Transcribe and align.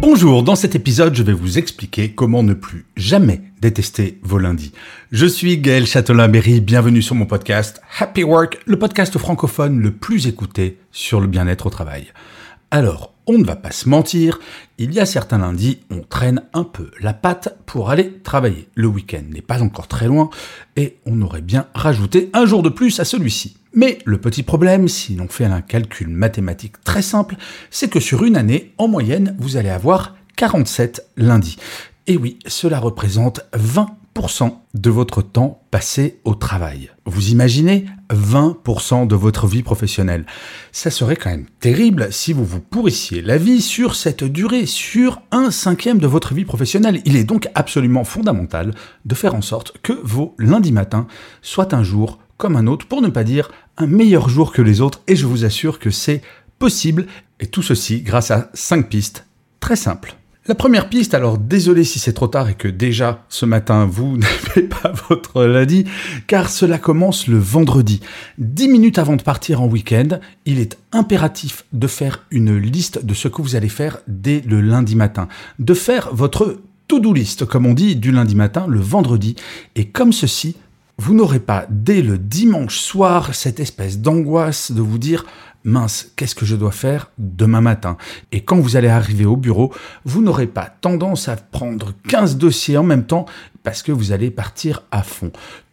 Bonjour, 0.00 0.42
dans 0.42 0.56
cet 0.56 0.74
épisode, 0.74 1.14
je 1.14 1.22
vais 1.22 1.34
vous 1.34 1.58
expliquer 1.58 2.12
comment 2.12 2.42
ne 2.42 2.54
plus 2.54 2.86
jamais 2.96 3.42
détester 3.60 4.18
vos 4.22 4.38
lundis. 4.38 4.72
Je 5.12 5.26
suis 5.26 5.58
Gaël 5.58 5.86
Châtelain-Berry, 5.86 6.62
bienvenue 6.62 7.02
sur 7.02 7.14
mon 7.14 7.26
podcast 7.26 7.82
Happy 7.98 8.24
Work, 8.24 8.60
le 8.64 8.78
podcast 8.78 9.18
francophone 9.18 9.78
le 9.78 9.90
plus 9.90 10.26
écouté 10.26 10.78
sur 10.90 11.20
le 11.20 11.26
bien-être 11.26 11.66
au 11.66 11.70
travail. 11.70 12.06
Alors, 12.72 13.14
on 13.26 13.36
ne 13.36 13.44
va 13.44 13.56
pas 13.56 13.72
se 13.72 13.88
mentir, 13.88 14.38
il 14.78 14.94
y 14.94 15.00
a 15.00 15.06
certains 15.06 15.38
lundis, 15.38 15.80
on 15.90 16.02
traîne 16.02 16.42
un 16.54 16.62
peu 16.62 16.92
la 17.00 17.12
patte 17.12 17.56
pour 17.66 17.90
aller 17.90 18.20
travailler. 18.22 18.68
Le 18.76 18.86
week-end 18.86 19.24
n'est 19.28 19.42
pas 19.42 19.60
encore 19.60 19.88
très 19.88 20.06
loin 20.06 20.30
et 20.76 20.98
on 21.04 21.20
aurait 21.22 21.40
bien 21.40 21.66
rajouté 21.74 22.30
un 22.32 22.46
jour 22.46 22.62
de 22.62 22.68
plus 22.68 23.00
à 23.00 23.04
celui-ci. 23.04 23.56
Mais 23.74 23.98
le 24.04 24.18
petit 24.18 24.44
problème, 24.44 24.86
si 24.86 25.16
l'on 25.16 25.26
fait 25.26 25.46
un 25.46 25.62
calcul 25.62 26.06
mathématique 26.08 26.80
très 26.84 27.02
simple, 27.02 27.34
c'est 27.70 27.90
que 27.90 27.98
sur 27.98 28.24
une 28.24 28.36
année, 28.36 28.72
en 28.78 28.86
moyenne, 28.86 29.34
vous 29.40 29.56
allez 29.56 29.70
avoir 29.70 30.14
47 30.36 31.08
lundis. 31.16 31.56
Et 32.06 32.16
oui, 32.16 32.38
cela 32.46 32.78
représente 32.78 33.40
20 33.52 33.96
de 34.74 34.90
votre 34.90 35.22
temps 35.22 35.62
passé 35.70 36.20
au 36.24 36.34
travail. 36.34 36.90
Vous 37.06 37.30
imaginez 37.30 37.86
20% 38.10 39.06
de 39.06 39.14
votre 39.14 39.46
vie 39.46 39.62
professionnelle. 39.62 40.26
Ça 40.72 40.90
serait 40.90 41.16
quand 41.16 41.30
même 41.30 41.46
terrible 41.60 42.08
si 42.12 42.32
vous 42.32 42.44
vous 42.44 42.60
pourrissiez 42.60 43.22
la 43.22 43.38
vie 43.38 43.62
sur 43.62 43.94
cette 43.94 44.24
durée, 44.24 44.66
sur 44.66 45.22
un 45.30 45.50
cinquième 45.50 45.98
de 45.98 46.06
votre 46.06 46.34
vie 46.34 46.44
professionnelle. 46.44 47.00
Il 47.04 47.16
est 47.16 47.24
donc 47.24 47.48
absolument 47.54 48.04
fondamental 48.04 48.74
de 49.04 49.14
faire 49.14 49.34
en 49.34 49.42
sorte 49.42 49.78
que 49.82 49.94
vos 50.02 50.34
lundis 50.38 50.72
matins 50.72 51.06
soient 51.40 51.74
un 51.74 51.82
jour 51.82 52.18
comme 52.36 52.56
un 52.56 52.66
autre, 52.66 52.86
pour 52.86 53.02
ne 53.02 53.08
pas 53.08 53.24
dire 53.24 53.50
un 53.76 53.86
meilleur 53.86 54.28
jour 54.28 54.52
que 54.52 54.62
les 54.62 54.80
autres, 54.80 55.02
et 55.06 55.16
je 55.16 55.26
vous 55.26 55.44
assure 55.44 55.78
que 55.78 55.90
c'est 55.90 56.22
possible, 56.58 57.06
et 57.38 57.46
tout 57.46 57.62
ceci 57.62 58.00
grâce 58.02 58.30
à 58.30 58.50
5 58.54 58.88
pistes 58.88 59.26
très 59.60 59.76
simples. 59.76 60.16
La 60.50 60.56
première 60.56 60.88
piste, 60.88 61.14
alors 61.14 61.38
désolé 61.38 61.84
si 61.84 62.00
c'est 62.00 62.12
trop 62.12 62.26
tard 62.26 62.48
et 62.48 62.54
que 62.54 62.66
déjà 62.66 63.24
ce 63.28 63.46
matin 63.46 63.86
vous 63.86 64.16
n'avez 64.16 64.66
pas 64.66 64.92
votre 65.08 65.44
lundi, 65.44 65.84
car 66.26 66.50
cela 66.50 66.76
commence 66.76 67.28
le 67.28 67.38
vendredi. 67.38 68.00
Dix 68.36 68.66
minutes 68.66 68.98
avant 68.98 69.14
de 69.14 69.22
partir 69.22 69.62
en 69.62 69.68
week-end, 69.68 70.18
il 70.46 70.58
est 70.58 70.76
impératif 70.90 71.66
de 71.72 71.86
faire 71.86 72.26
une 72.32 72.56
liste 72.56 73.04
de 73.06 73.14
ce 73.14 73.28
que 73.28 73.42
vous 73.42 73.54
allez 73.54 73.68
faire 73.68 73.98
dès 74.08 74.40
le 74.40 74.60
lundi 74.60 74.96
matin, 74.96 75.28
de 75.60 75.72
faire 75.72 76.12
votre 76.12 76.58
to-do 76.88 77.12
list, 77.12 77.44
comme 77.44 77.64
on 77.64 77.72
dit, 77.72 77.94
du 77.94 78.10
lundi 78.10 78.34
matin, 78.34 78.66
le 78.66 78.80
vendredi, 78.80 79.36
et 79.76 79.84
comme 79.84 80.12
ceci, 80.12 80.56
vous 80.98 81.14
n'aurez 81.14 81.38
pas 81.38 81.66
dès 81.70 82.02
le 82.02 82.18
dimanche 82.18 82.80
soir 82.80 83.36
cette 83.36 83.60
espèce 83.60 84.00
d'angoisse 84.00 84.72
de 84.72 84.82
vous 84.82 84.98
dire 84.98 85.24
mince, 85.64 86.12
qu'est-ce 86.16 86.34
que 86.34 86.46
je 86.46 86.56
dois 86.56 86.72
faire 86.72 87.10
demain 87.18 87.60
matin? 87.60 87.96
Et 88.32 88.42
quand 88.42 88.58
vous 88.58 88.76
allez 88.76 88.88
arriver 88.88 89.24
au 89.24 89.36
bureau, 89.36 89.72
vous 90.04 90.22
n'aurez 90.22 90.46
pas 90.46 90.74
tendance 90.80 91.28
à 91.28 91.36
prendre 91.36 91.92
15 92.08 92.36
dossiers 92.36 92.76
en 92.76 92.82
même 92.82 93.04
temps 93.04 93.26
parce 93.62 93.82
que 93.82 93.92
vous 93.92 94.12
allez 94.12 94.30
partir 94.30 94.82
à 94.90 95.02
fond. 95.02 95.32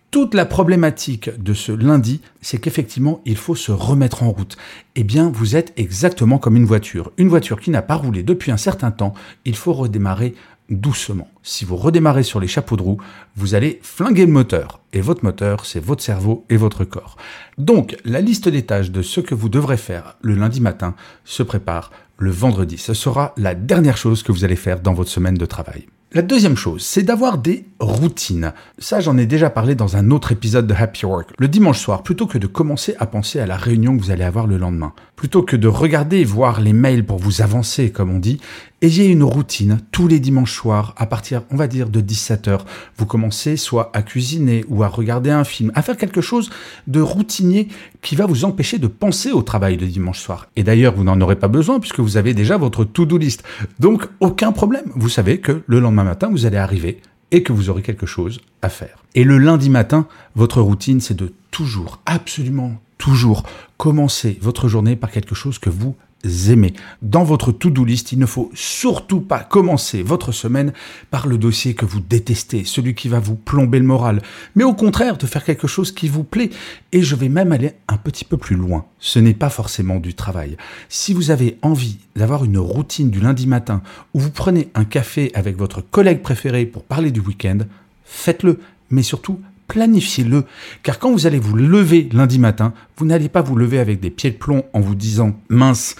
Toute 0.09 0.33
la 0.33 0.45
problématique 0.45 1.29
de 1.41 1.53
ce 1.53 1.73
lundi, 1.73 2.21
c'est 2.41 2.59
qu'effectivement, 2.59 3.21
il 3.25 3.35
faut 3.35 3.55
se 3.55 3.73
remettre 3.73 4.23
en 4.23 4.31
route. 4.31 4.55
Eh 4.95 5.03
bien, 5.03 5.29
vous 5.29 5.57
êtes 5.57 5.73
exactement 5.75 6.37
comme 6.37 6.55
une 6.55 6.65
voiture. 6.65 7.11
Une 7.17 7.27
voiture 7.27 7.59
qui 7.59 7.71
n'a 7.71 7.81
pas 7.81 7.95
roulé 7.95 8.23
depuis 8.23 8.51
un 8.51 8.57
certain 8.57 8.89
temps, 8.89 9.13
il 9.43 9.55
faut 9.55 9.73
redémarrer 9.73 10.33
doucement. 10.69 11.29
Si 11.43 11.65
vous 11.65 11.75
redémarrez 11.75 12.23
sur 12.23 12.39
les 12.39 12.47
chapeaux 12.47 12.77
de 12.77 12.81
roue, 12.81 12.97
vous 13.35 13.55
allez 13.55 13.79
flinguer 13.81 14.25
le 14.25 14.31
moteur. 14.31 14.81
Et 14.93 15.01
votre 15.01 15.23
moteur, 15.23 15.65
c'est 15.65 15.79
votre 15.79 16.03
cerveau 16.03 16.45
et 16.49 16.57
votre 16.57 16.83
corps. 16.83 17.17
Donc, 17.57 17.97
la 18.05 18.21
liste 18.21 18.49
des 18.49 18.65
tâches 18.65 18.91
de 18.91 19.01
ce 19.01 19.21
que 19.21 19.35
vous 19.35 19.49
devrez 19.49 19.77
faire 19.77 20.17
le 20.21 20.35
lundi 20.35 20.61
matin 20.61 20.95
se 21.23 21.43
prépare 21.43 21.91
le 22.17 22.31
vendredi. 22.31 22.77
Ce 22.77 22.93
sera 22.93 23.33
la 23.37 23.55
dernière 23.55 23.97
chose 23.97 24.23
que 24.23 24.31
vous 24.31 24.43
allez 24.43 24.55
faire 24.55 24.79
dans 24.79 24.93
votre 24.93 25.11
semaine 25.11 25.35
de 25.35 25.45
travail. 25.45 25.87
La 26.13 26.21
deuxième 26.21 26.55
chose, 26.55 26.83
c'est 26.83 27.03
d'avoir 27.03 27.37
des 27.37 27.65
routines. 27.81 28.53
Ça, 28.79 29.01
j'en 29.01 29.17
ai 29.17 29.25
déjà 29.25 29.49
parlé 29.49 29.75
dans 29.75 29.97
un 29.97 30.09
autre 30.09 30.31
épisode 30.31 30.65
de 30.65 30.73
Happy 30.73 31.05
Work. 31.05 31.31
Le 31.37 31.49
dimanche 31.49 31.79
soir, 31.79 32.01
plutôt 32.01 32.27
que 32.27 32.37
de 32.37 32.47
commencer 32.47 32.95
à 32.97 33.07
penser 33.07 33.41
à 33.41 33.45
la 33.45 33.57
réunion 33.57 33.97
que 33.97 34.01
vous 34.01 34.11
allez 34.11 34.23
avoir 34.23 34.47
le 34.47 34.57
lendemain, 34.57 34.93
plutôt 35.17 35.43
que 35.43 35.57
de 35.57 35.67
regarder 35.67 36.19
et 36.19 36.23
voir 36.23 36.61
les 36.61 36.71
mails 36.71 37.05
pour 37.05 37.17
vous 37.17 37.41
avancer, 37.41 37.91
comme 37.91 38.09
on 38.09 38.19
dit, 38.19 38.39
ayez 38.81 39.07
une 39.07 39.23
routine 39.23 39.79
tous 39.91 40.07
les 40.07 40.19
dimanches 40.19 40.53
soirs 40.53 40.93
à 40.97 41.05
partir, 41.05 41.43
on 41.51 41.55
va 41.55 41.67
dire, 41.67 41.89
de 41.89 42.01
17h. 42.01 42.59
Vous 42.97 43.05
commencez 43.05 43.57
soit 43.57 43.91
à 43.93 44.01
cuisiner 44.01 44.65
ou 44.67 44.83
à 44.83 44.87
regarder 44.87 45.31
un 45.31 45.43
film, 45.43 45.71
à 45.75 45.81
faire 45.81 45.97
quelque 45.97 46.21
chose 46.21 46.49
de 46.85 47.01
routinier 47.01 47.67
qui 48.01 48.15
va 48.15 48.25
vous 48.25 48.45
empêcher 48.45 48.77
de 48.77 48.87
penser 48.87 49.31
au 49.31 49.41
travail 49.41 49.77
le 49.77 49.87
dimanche 49.87 50.19
soir. 50.19 50.47
Et 50.55 50.63
d'ailleurs, 50.63 50.93
vous 50.93 51.03
n'en 51.03 51.19
aurez 51.21 51.37
pas 51.37 51.47
besoin 51.47 51.79
puisque 51.79 51.99
vous 51.99 52.17
avez 52.17 52.33
déjà 52.33 52.57
votre 52.57 52.83
to-do 52.83 53.17
list. 53.17 53.43
Donc, 53.79 54.07
aucun 54.19 54.51
problème. 54.51 54.91
Vous 54.95 55.09
savez 55.09 55.39
que 55.39 55.63
le 55.65 55.79
lendemain 55.79 56.03
matin, 56.03 56.29
vous 56.29 56.45
allez 56.45 56.57
arriver 56.57 57.01
et 57.31 57.43
que 57.43 57.53
vous 57.53 57.69
aurez 57.69 57.81
quelque 57.81 58.05
chose 58.05 58.39
à 58.61 58.69
faire. 58.69 59.03
Et 59.15 59.23
le 59.23 59.37
lundi 59.37 59.69
matin, 59.69 60.07
votre 60.35 60.61
routine, 60.61 61.01
c'est 61.01 61.17
de 61.17 61.33
toujours, 61.51 61.99
absolument 62.05 62.79
toujours, 62.97 63.43
commencer 63.77 64.37
votre 64.41 64.67
journée 64.67 64.95
par 64.95 65.11
quelque 65.11 65.35
chose 65.35 65.59
que 65.59 65.69
vous 65.69 65.95
aimez. 66.51 66.73
Dans 67.01 67.23
votre 67.23 67.51
to-do 67.51 67.85
list, 67.85 68.11
il 68.11 68.19
ne 68.19 68.25
faut 68.25 68.51
surtout 68.53 69.21
pas 69.21 69.39
commencer 69.39 70.03
votre 70.03 70.31
semaine 70.31 70.73
par 71.11 71.27
le 71.27 71.37
dossier 71.37 71.73
que 71.73 71.85
vous 71.85 71.99
détestez, 71.99 72.63
celui 72.65 72.95
qui 72.95 73.07
va 73.07 73.19
vous 73.19 73.35
plomber 73.35 73.79
le 73.79 73.85
moral, 73.85 74.21
mais 74.55 74.63
au 74.63 74.73
contraire 74.73 75.17
de 75.17 75.25
faire 75.25 75.43
quelque 75.43 75.67
chose 75.67 75.91
qui 75.91 76.07
vous 76.07 76.23
plaît. 76.23 76.49
Et 76.91 77.01
je 77.01 77.15
vais 77.15 77.29
même 77.29 77.51
aller 77.51 77.73
un 77.87 77.97
petit 77.97 78.25
peu 78.25 78.37
plus 78.37 78.55
loin. 78.55 78.85
Ce 78.99 79.19
n'est 79.19 79.33
pas 79.33 79.49
forcément 79.49 79.99
du 79.99 80.13
travail. 80.13 80.57
Si 80.89 81.13
vous 81.13 81.31
avez 81.31 81.57
envie 81.61 81.97
d'avoir 82.15 82.45
une 82.45 82.57
routine 82.57 83.09
du 83.09 83.19
lundi 83.19 83.47
matin 83.47 83.81
où 84.13 84.19
vous 84.19 84.31
prenez 84.31 84.69
un 84.75 84.85
café 84.85 85.31
avec 85.33 85.57
votre 85.57 85.81
collègue 85.81 86.21
préféré 86.21 86.65
pour 86.65 86.83
parler 86.83 87.11
du 87.11 87.19
week-end, 87.19 87.59
faites-le, 88.03 88.59
mais 88.89 89.03
surtout 89.03 89.39
planifiez-le. 89.67 90.45
Car 90.83 90.99
quand 90.99 91.11
vous 91.11 91.27
allez 91.27 91.39
vous 91.39 91.55
lever 91.55 92.09
lundi 92.11 92.39
matin, 92.39 92.73
vous 92.97 93.05
n'allez 93.05 93.29
pas 93.29 93.41
vous 93.41 93.55
lever 93.55 93.79
avec 93.79 93.99
des 93.99 94.09
pieds 94.09 94.31
de 94.31 94.37
plomb 94.37 94.63
en 94.73 94.79
vous 94.79 94.95
disant 94.95 95.39
mince, 95.49 95.95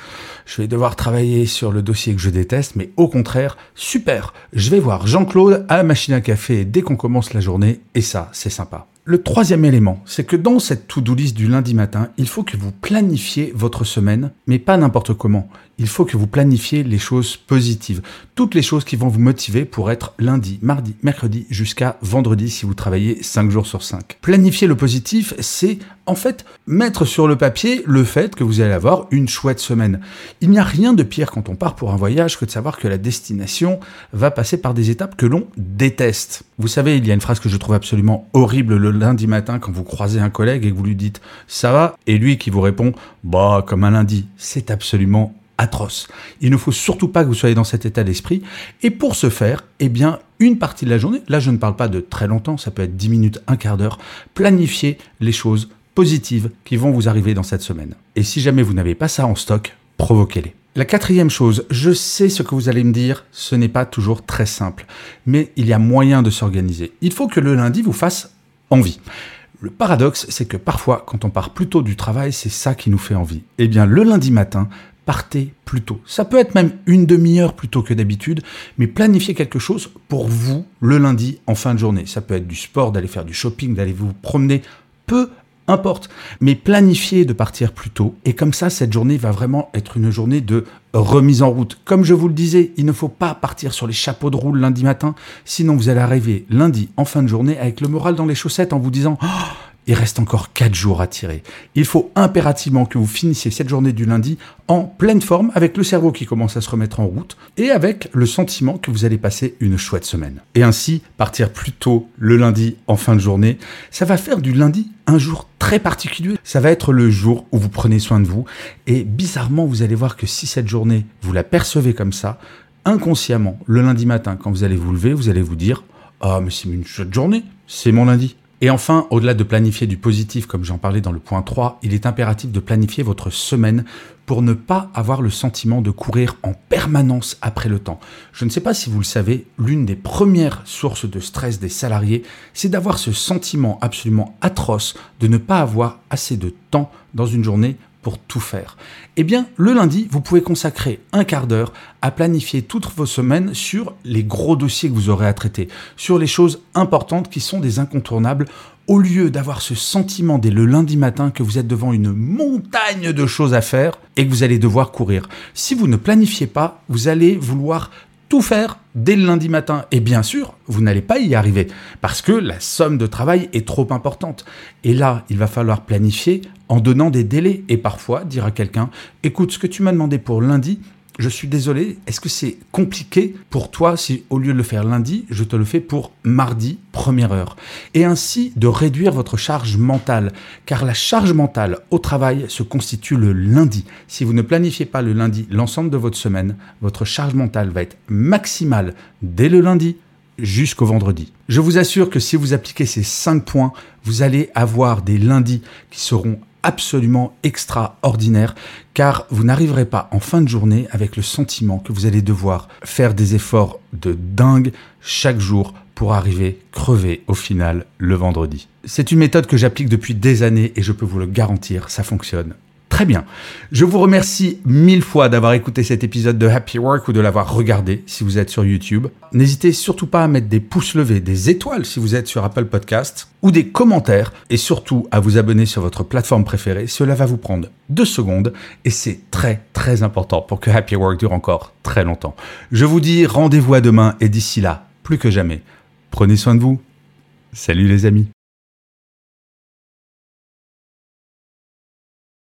je 0.45 0.61
vais 0.61 0.67
devoir 0.67 0.95
travailler 0.95 1.45
sur 1.45 1.71
le 1.71 1.81
dossier 1.81 2.15
que 2.15 2.21
je 2.21 2.29
déteste, 2.29 2.75
mais 2.75 2.91
au 2.97 3.07
contraire, 3.07 3.57
super, 3.75 4.33
je 4.53 4.69
vais 4.69 4.79
voir 4.79 5.07
Jean-Claude 5.07 5.65
à 5.69 5.77
la 5.77 5.83
machine 5.83 6.13
à 6.13 6.21
café 6.21 6.65
dès 6.65 6.81
qu'on 6.81 6.95
commence 6.95 7.33
la 7.33 7.39
journée, 7.39 7.81
et 7.95 8.01
ça, 8.01 8.29
c'est 8.33 8.49
sympa. 8.49 8.87
Le 9.09 9.23
troisième 9.23 9.63
élément, 9.63 10.01
c'est 10.03 10.25
que 10.25 10.35
dans 10.35 10.59
cette 10.59 10.89
to-do 10.89 11.15
list 11.15 11.33
du 11.33 11.47
lundi 11.47 11.73
matin, 11.73 12.09
il 12.17 12.27
faut 12.27 12.43
que 12.43 12.57
vous 12.57 12.73
planifiez 12.73 13.53
votre 13.55 13.85
semaine, 13.85 14.31
mais 14.47 14.59
pas 14.59 14.75
n'importe 14.75 15.13
comment. 15.13 15.47
Il 15.77 15.87
faut 15.87 16.03
que 16.03 16.17
vous 16.17 16.27
planifiez 16.27 16.83
les 16.83 16.97
choses 16.97 17.37
positives, 17.37 18.01
toutes 18.35 18.53
les 18.53 18.61
choses 18.61 18.83
qui 18.83 18.97
vont 18.97 19.07
vous 19.07 19.21
motiver 19.21 19.63
pour 19.63 19.91
être 19.91 20.13
lundi, 20.19 20.59
mardi, 20.61 20.93
mercredi 21.03 21.45
jusqu'à 21.49 21.97
vendredi 22.01 22.49
si 22.49 22.65
vous 22.65 22.73
travaillez 22.73 23.23
5 23.23 23.49
jours 23.49 23.65
sur 23.65 23.81
5. 23.81 24.17
Planifier 24.19 24.67
le 24.67 24.75
positif, 24.75 25.33
c'est 25.39 25.79
en 26.07 26.15
fait 26.15 26.45
mettre 26.65 27.05
sur 27.05 27.27
le 27.27 27.35
papier 27.35 27.83
le 27.85 28.03
fait 28.03 28.33
que 28.33 28.43
vous 28.43 28.61
allez 28.61 28.73
avoir 28.73 29.05
une 29.11 29.27
chouette 29.27 29.59
semaine. 29.59 29.99
Il 30.41 30.49
n'y 30.49 30.57
a 30.57 30.63
rien 30.63 30.93
de 30.93 31.03
pire 31.03 31.29
quand 31.31 31.49
on 31.49 31.55
part 31.55 31.75
pour 31.75 31.91
un 31.93 31.97
voyage 31.97 32.39
que 32.39 32.45
de 32.45 32.51
savoir 32.51 32.77
que 32.77 32.87
la 32.87 32.97
destination 32.97 33.79
va 34.13 34.31
passer 34.31 34.59
par 34.59 34.73
des 34.73 34.89
étapes 34.89 35.15
que 35.15 35.25
l'on 35.25 35.47
déteste. 35.57 36.43
Vous 36.57 36.67
savez, 36.67 36.97
il 36.97 37.05
y 37.05 37.11
a 37.11 37.13
une 37.13 37.21
phrase 37.21 37.39
que 37.39 37.49
je 37.49 37.57
trouve 37.57 37.75
absolument 37.75 38.27
horrible 38.33 38.77
le 38.77 38.91
lundi 38.91 39.27
matin 39.27 39.59
quand 39.59 39.71
vous 39.71 39.83
croisez 39.83 40.19
un 40.19 40.29
collègue 40.29 40.65
et 40.65 40.71
que 40.71 40.75
vous 40.75 40.83
lui 40.83 40.95
dites 40.95 41.21
ça 41.47 41.71
va? 41.71 41.95
Et 42.07 42.17
lui 42.17 42.37
qui 42.37 42.49
vous 42.49 42.61
répond 42.61 42.93
bah 43.23 43.63
comme 43.67 43.83
un 43.83 43.91
lundi. 43.91 44.27
C'est 44.37 44.71
absolument 44.71 45.35
atroce. 45.57 46.07
Il 46.41 46.51
ne 46.51 46.57
faut 46.57 46.71
surtout 46.71 47.07
pas 47.07 47.23
que 47.23 47.27
vous 47.27 47.33
soyez 47.33 47.55
dans 47.55 47.63
cet 47.63 47.85
état 47.85 48.03
d'esprit. 48.03 48.43
Et 48.83 48.91
pour 48.91 49.15
ce 49.15 49.29
faire, 49.29 49.63
eh 49.79 49.89
bien, 49.89 50.19
une 50.39 50.57
partie 50.57 50.85
de 50.85 50.89
la 50.89 50.97
journée, 50.97 51.21
là 51.27 51.39
je 51.39 51.51
ne 51.51 51.57
parle 51.57 51.75
pas 51.75 51.87
de 51.87 51.99
très 51.99 52.27
longtemps, 52.27 52.57
ça 52.57 52.71
peut 52.71 52.83
être 52.83 52.95
10 52.95 53.09
minutes, 53.09 53.41
un 53.47 53.55
quart 53.55 53.77
d'heure, 53.77 53.97
planifiez 54.33 54.97
les 55.19 55.31
choses 55.31 55.69
positives 55.97 56.51
qui 56.63 56.77
vont 56.77 56.91
vous 56.91 57.09
arriver 57.09 57.33
dans 57.33 57.41
cette 57.41 57.63
semaine. 57.63 57.95
Et 58.15 58.21
si 58.21 58.39
jamais 58.39 58.61
vous 58.61 58.75
n'avez 58.75 58.93
pas 58.93 59.07
ça 59.07 59.25
en 59.25 59.33
stock, 59.33 59.75
provoquez-les. 59.97 60.53
La 60.75 60.85
quatrième 60.85 61.31
chose, 61.31 61.65
je 61.71 61.91
sais 61.91 62.29
ce 62.29 62.43
que 62.43 62.53
vous 62.53 62.69
allez 62.69 62.83
me 62.83 62.93
dire, 62.93 63.25
ce 63.31 63.55
n'est 63.55 63.67
pas 63.67 63.83
toujours 63.83 64.23
très 64.23 64.45
simple, 64.45 64.85
mais 65.25 65.51
il 65.55 65.65
y 65.65 65.73
a 65.73 65.79
moyen 65.79 66.21
de 66.21 66.29
s'organiser. 66.29 66.91
Il 67.01 67.13
faut 67.13 67.27
que 67.27 67.39
le 67.39 67.55
lundi 67.55 67.81
vous 67.81 67.93
fasse 67.93 68.35
envie. 68.69 68.99
Le 69.59 69.71
paradoxe, 69.71 70.27
c'est 70.29 70.47
que 70.47 70.55
parfois, 70.55 71.03
quand 71.07 71.25
on 71.25 71.31
part 71.31 71.55
plus 71.55 71.65
tôt 71.65 71.81
du 71.81 71.95
travail, 71.95 72.31
c'est 72.31 72.49
ça 72.49 72.75
qui 72.75 72.91
nous 72.91 72.99
fait 72.99 73.15
envie. 73.15 73.41
Eh 73.57 73.67
bien, 73.67 73.87
le 73.87 74.03
lundi 74.03 74.29
matin, 74.29 74.69
partez 75.07 75.51
plus 75.65 75.81
tôt. 75.81 75.99
Ça 76.05 76.25
peut 76.25 76.37
être 76.37 76.53
même 76.53 76.73
une 76.85 77.07
demi-heure 77.07 77.53
plus 77.53 77.69
tôt 77.69 77.81
que 77.81 77.95
d'habitude, 77.95 78.43
mais 78.77 78.85
planifiez 78.85 79.33
quelque 79.33 79.57
chose 79.57 79.89
pour 80.09 80.27
vous 80.27 80.63
le 80.79 80.99
lundi 80.99 81.39
en 81.47 81.55
fin 81.55 81.73
de 81.73 81.79
journée. 81.79 82.05
Ça 82.05 82.21
peut 82.21 82.35
être 82.35 82.47
du 82.47 82.55
sport, 82.55 82.91
d'aller 82.91 83.07
faire 83.07 83.25
du 83.25 83.33
shopping, 83.33 83.73
d'aller 83.73 83.93
vous 83.93 84.13
promener, 84.13 84.61
peu 85.07 85.31
importe. 85.67 86.09
Mais 86.41 86.55
planifiez 86.55 87.25
de 87.25 87.33
partir 87.33 87.71
plus 87.71 87.89
tôt 87.89 88.15
et 88.25 88.33
comme 88.33 88.53
ça, 88.53 88.69
cette 88.69 88.93
journée 88.93 89.17
va 89.17 89.31
vraiment 89.31 89.69
être 89.73 89.97
une 89.97 90.11
journée 90.11 90.41
de 90.41 90.65
remise 90.93 91.41
en 91.41 91.49
route. 91.49 91.79
Comme 91.85 92.03
je 92.03 92.13
vous 92.13 92.27
le 92.27 92.33
disais, 92.33 92.71
il 92.77 92.85
ne 92.85 92.91
faut 92.91 93.09
pas 93.09 93.33
partir 93.35 93.73
sur 93.73 93.87
les 93.87 93.93
chapeaux 93.93 94.29
de 94.29 94.35
roue 94.35 94.53
lundi 94.53 94.83
matin, 94.83 95.15
sinon 95.45 95.75
vous 95.75 95.89
allez 95.89 95.99
arriver 95.99 96.45
lundi 96.49 96.89
en 96.97 97.05
fin 97.05 97.21
de 97.21 97.27
journée 97.27 97.57
avec 97.57 97.81
le 97.81 97.87
moral 97.87 98.15
dans 98.15 98.25
les 98.25 98.35
chaussettes 98.35 98.73
en 98.73 98.79
vous 98.79 98.91
disant 98.91 99.17
oh, 99.21 99.27
il 99.87 99.93
reste 99.93 100.19
encore 100.19 100.53
4 100.53 100.75
jours 100.75 101.01
à 101.01 101.07
tirer. 101.07 101.43
Il 101.73 101.85
faut 101.85 102.11
impérativement 102.15 102.85
que 102.85 102.97
vous 102.97 103.07
finissiez 103.07 103.51
cette 103.51 103.69
journée 103.69 103.93
du 103.93 104.05
lundi 104.05 104.37
en 104.67 104.83
pleine 104.83 105.21
forme, 105.21 105.51
avec 105.55 105.77
le 105.77 105.83
cerveau 105.83 106.11
qui 106.11 106.25
commence 106.25 106.57
à 106.57 106.61
se 106.61 106.69
remettre 106.69 106.99
en 106.99 107.07
route, 107.07 107.37
et 107.55 107.71
avec 107.71 108.09
le 108.13 108.25
sentiment 108.25 108.77
que 108.77 108.91
vous 108.91 109.05
allez 109.05 109.17
passer 109.17 109.55
une 109.61 109.77
chouette 109.77 110.03
semaine. 110.03 110.41
Et 110.55 110.63
ainsi, 110.63 111.01
partir 111.15 111.51
plus 111.51 111.71
tôt 111.71 112.09
le 112.17 112.35
lundi 112.35 112.75
en 112.87 112.97
fin 112.97 113.15
de 113.15 113.21
journée, 113.21 113.57
ça 113.89 114.05
va 114.05 114.17
faire 114.17 114.39
du 114.39 114.51
lundi 114.51 114.91
un 115.07 115.17
jour 115.17 115.47
très 115.57 115.79
particulier. 115.79 116.37
Ça 116.43 116.59
va 116.59 116.69
être 116.69 116.91
le 116.91 117.09
jour 117.09 117.45
où 117.53 117.57
vous 117.57 117.69
prenez 117.69 117.99
soin 117.99 118.19
de 118.19 118.27
vous, 118.27 118.45
et 118.87 119.05
bizarrement, 119.05 119.65
vous 119.65 119.83
allez 119.83 119.95
voir 119.95 120.17
que 120.17 120.27
si 120.27 120.47
cette 120.47 120.67
journée, 120.67 121.05
vous 121.21 121.31
la 121.31 121.43
percevez 121.43 121.93
comme 121.93 122.13
ça, 122.13 122.39
inconsciemment, 122.83 123.57
le 123.65 123.81
lundi 123.81 124.05
matin, 124.05 124.35
quand 124.35 124.51
vous 124.51 124.63
allez 124.63 124.75
vous 124.75 124.91
lever, 124.91 125.13
vous 125.13 125.29
allez 125.29 125.41
vous 125.41 125.55
dire, 125.55 125.83
ah, 126.19 126.39
mais 126.43 126.51
c'est 126.51 126.67
une 126.67 126.85
chouette 126.85 127.13
journée, 127.13 127.43
c'est 127.67 127.91
mon 127.91 128.05
lundi. 128.05 128.35
Et 128.59 128.71
enfin, 128.71 129.05
au-delà 129.11 129.35
de 129.35 129.43
planifier 129.43 129.85
du 129.85 129.97
positif, 129.97 130.47
comme 130.47 130.63
j'en 130.63 130.79
parlais 130.79 131.01
dans 131.01 131.11
le 131.11 131.19
point 131.19 131.43
3, 131.43 131.77
il 131.83 131.93
est 131.93 132.07
impératif 132.07 132.51
de 132.51 132.59
planifier 132.59 133.03
votre 133.03 133.29
semaine 133.29 133.85
pour 134.25 134.41
ne 134.41 134.53
pas 134.53 134.89
avoir 134.95 135.21
le 135.21 135.29
sentiment 135.29 135.81
de 135.81 135.91
courir 135.91 136.37
en 136.41 136.53
permanence 136.53 137.37
après 137.43 137.69
le 137.69 137.77
temps. 137.77 137.99
Je 138.33 138.45
ne 138.45 138.49
sais 138.49 138.59
pas 138.59 138.73
si 138.73 138.89
vous 138.89 138.97
le 138.97 139.05
savez, 139.05 139.45
l'une 139.59 139.85
des 139.85 139.95
premières 139.95 140.63
sources 140.65 141.07
de 141.07 141.19
stress 141.19 141.59
des 141.59 141.69
salariés, 141.69 142.23
c'est 142.53 142.69
d'avoir 142.69 142.97
ce 142.97 143.11
sentiment 143.11 143.77
absolument 143.81 144.35
atroce 144.41 144.95
de 145.19 145.27
ne 145.27 145.37
pas 145.37 145.59
avoir 145.59 145.99
assez 146.09 146.35
de 146.35 146.51
temps 146.71 146.91
dans 147.13 147.27
une 147.27 147.43
journée 147.43 147.77
pour 148.07 148.19
tout 148.19 148.39
faire 148.39 148.77
Eh 149.17 149.25
bien, 149.25 149.47
le 149.57 149.73
lundi, 149.73 150.07
vous 150.09 150.21
pouvez 150.21 150.41
consacrer 150.41 151.01
un 151.11 151.25
quart 151.25 151.45
d'heure 151.45 151.73
à 152.01 152.09
planifier 152.09 152.61
toutes 152.61 152.89
vos 152.95 153.05
semaines 153.05 153.53
sur 153.53 153.95
les 154.05 154.23
gros 154.23 154.55
dossiers 154.55 154.87
que 154.87 154.95
vous 154.95 155.09
aurez 155.09 155.27
à 155.27 155.33
traiter, 155.33 155.67
sur 155.97 156.17
les 156.17 156.25
choses 156.25 156.61
importantes 156.73 157.29
qui 157.29 157.41
sont 157.41 157.59
des 157.59 157.79
incontournables, 157.79 158.45
au 158.87 158.99
lieu 158.99 159.29
d'avoir 159.29 159.59
ce 159.59 159.75
sentiment 159.75 160.37
dès 160.37 160.51
le 160.51 160.65
lundi 160.65 160.95
matin 160.95 161.31
que 161.31 161.43
vous 161.43 161.57
êtes 161.57 161.67
devant 161.67 161.91
une 161.91 162.13
montagne 162.13 163.11
de 163.11 163.25
choses 163.27 163.53
à 163.53 163.59
faire 163.59 163.99
et 164.15 164.25
que 164.25 164.31
vous 164.31 164.43
allez 164.43 164.57
devoir 164.57 164.93
courir. 164.93 165.27
Si 165.53 165.75
vous 165.75 165.87
ne 165.87 165.97
planifiez 165.97 166.47
pas, 166.47 166.81
vous 166.87 167.09
allez 167.09 167.35
vouloir 167.35 167.91
tout 168.29 168.41
faire 168.41 168.79
dès 168.95 169.17
le 169.17 169.25
lundi 169.25 169.49
matin. 169.49 169.83
Et 169.91 169.99
bien 169.99 170.23
sûr, 170.23 170.53
vous 170.67 170.79
n'allez 170.81 171.01
pas 171.01 171.19
y 171.19 171.35
arriver 171.35 171.67
parce 171.99 172.21
que 172.21 172.31
la 172.31 172.61
somme 172.61 172.97
de 172.97 173.05
travail 173.05 173.49
est 173.51 173.67
trop 173.67 173.87
importante. 173.91 174.45
Et 174.85 174.93
là, 174.93 175.25
il 175.29 175.37
va 175.37 175.47
falloir 175.47 175.81
planifier 175.81 176.41
en 176.69 176.79
donnant 176.79 177.09
des 177.09 177.23
délais 177.23 177.63
et 177.69 177.77
parfois 177.77 178.23
dire 178.23 178.45
à 178.45 178.51
quelqu'un, 178.51 178.89
écoute, 179.23 179.51
ce 179.51 179.59
que 179.59 179.67
tu 179.67 179.83
m'as 179.83 179.91
demandé 179.91 180.17
pour 180.17 180.41
lundi, 180.41 180.79
je 181.19 181.29
suis 181.29 181.47
désolé, 181.47 181.97
est-ce 182.05 182.21
que 182.21 182.29
c'est 182.29 182.57
compliqué 182.71 183.35
pour 183.49 183.71
toi 183.71 183.97
si 183.97 184.23
au 184.29 184.37
lieu 184.37 184.53
de 184.53 184.57
le 184.57 184.63
faire 184.63 184.83
lundi, 184.83 185.25
je 185.31 185.43
te 185.43 185.55
le 185.55 185.65
fais 185.65 185.79
pour 185.79 186.11
mardi, 186.23 186.77
première 186.91 187.31
heure? 187.31 187.55
Et 187.95 188.05
ainsi 188.05 188.53
de 188.55 188.67
réduire 188.67 189.13
votre 189.13 189.35
charge 189.35 189.77
mentale, 189.77 190.31
car 190.67 190.85
la 190.85 190.93
charge 190.93 191.33
mentale 191.33 191.79
au 191.89 191.97
travail 191.97 192.45
se 192.49 192.61
constitue 192.61 193.17
le 193.17 193.33
lundi. 193.33 193.85
Si 194.07 194.23
vous 194.23 194.33
ne 194.33 194.43
planifiez 194.43 194.85
pas 194.85 195.01
le 195.01 195.13
lundi 195.13 195.47
l'ensemble 195.49 195.89
de 195.89 195.97
votre 195.97 196.17
semaine, 196.17 196.55
votre 196.81 197.03
charge 197.03 197.33
mentale 197.33 197.69
va 197.69 197.81
être 197.81 197.97
maximale 198.09 198.93
dès 199.23 199.49
le 199.49 199.61
lundi 199.61 199.97
jusqu'au 200.37 200.85
vendredi. 200.85 201.33
Je 201.49 201.61
vous 201.61 201.79
assure 201.79 202.11
que 202.11 202.19
si 202.19 202.35
vous 202.35 202.53
appliquez 202.53 202.85
ces 202.85 203.01
5 203.01 203.43
points, 203.43 203.73
vous 204.03 204.21
allez 204.21 204.51
avoir 204.53 205.01
des 205.01 205.17
lundis 205.17 205.63
qui 205.89 205.99
seront 205.99 206.39
absolument 206.63 207.35
extraordinaire 207.43 208.55
car 208.93 209.25
vous 209.29 209.43
n'arriverez 209.43 209.85
pas 209.85 210.09
en 210.11 210.19
fin 210.19 210.41
de 210.41 210.47
journée 210.47 210.87
avec 210.91 211.15
le 211.15 211.23
sentiment 211.23 211.79
que 211.79 211.93
vous 211.93 212.05
allez 212.05 212.21
devoir 212.21 212.67
faire 212.83 213.13
des 213.13 213.35
efforts 213.35 213.79
de 213.93 214.17
dingue 214.17 214.71
chaque 215.01 215.39
jour 215.39 215.73
pour 215.95 216.13
arriver 216.13 216.59
crevé 216.71 217.23
au 217.27 217.33
final 217.33 217.85
le 217.97 218.15
vendredi. 218.15 218.67
C'est 218.85 219.11
une 219.11 219.19
méthode 219.19 219.47
que 219.47 219.57
j'applique 219.57 219.89
depuis 219.89 220.13
des 220.13 220.43
années 220.43 220.73
et 220.75 220.81
je 220.81 220.91
peux 220.91 221.05
vous 221.05 221.19
le 221.19 221.25
garantir, 221.25 221.89
ça 221.89 222.03
fonctionne 222.03 222.53
Très 222.97 223.05
bien. 223.05 223.25
Je 223.71 223.85
vous 223.85 223.99
remercie 223.99 224.57
mille 224.65 225.03
fois 225.03 225.29
d'avoir 225.29 225.53
écouté 225.53 225.83
cet 225.83 226.03
épisode 226.03 226.39
de 226.39 226.47
Happy 226.47 226.79
Work 226.79 227.07
ou 227.07 227.13
de 227.13 227.19
l'avoir 227.19 227.53
regardé 227.53 228.01
si 228.07 228.23
vous 228.23 228.39
êtes 228.39 228.49
sur 228.49 228.65
YouTube. 228.65 229.05
N'hésitez 229.33 229.71
surtout 229.71 230.07
pas 230.07 230.23
à 230.23 230.27
mettre 230.27 230.47
des 230.47 230.59
pouces 230.59 230.95
levés, 230.95 231.19
des 231.19 231.51
étoiles 231.51 231.85
si 231.85 231.99
vous 231.99 232.15
êtes 232.15 232.25
sur 232.25 232.43
Apple 232.43 232.65
Podcast 232.65 233.29
ou 233.43 233.51
des 233.51 233.67
commentaires 233.67 234.33
et 234.49 234.57
surtout 234.57 235.05
à 235.11 235.19
vous 235.19 235.37
abonner 235.37 235.67
sur 235.67 235.83
votre 235.83 236.03
plateforme 236.03 236.43
préférée. 236.43 236.87
Cela 236.87 237.13
va 237.13 237.27
vous 237.27 237.37
prendre 237.37 237.67
deux 237.89 238.03
secondes 238.03 238.51
et 238.83 238.89
c'est 238.89 239.19
très 239.29 239.61
très 239.73 240.01
important 240.01 240.41
pour 240.41 240.59
que 240.59 240.71
Happy 240.71 240.95
Work 240.95 241.19
dure 241.19 241.33
encore 241.33 241.73
très 241.83 242.03
longtemps. 242.03 242.35
Je 242.71 242.85
vous 242.85 242.99
dis 242.99 243.27
rendez-vous 243.27 243.75
à 243.75 243.81
demain 243.81 244.15
et 244.21 244.27
d'ici 244.27 244.59
là, 244.59 244.87
plus 245.03 245.19
que 245.19 245.29
jamais, 245.29 245.61
prenez 246.09 246.35
soin 246.35 246.55
de 246.55 246.61
vous. 246.61 246.81
Salut 247.53 247.87
les 247.87 248.07
amis. 248.07 248.25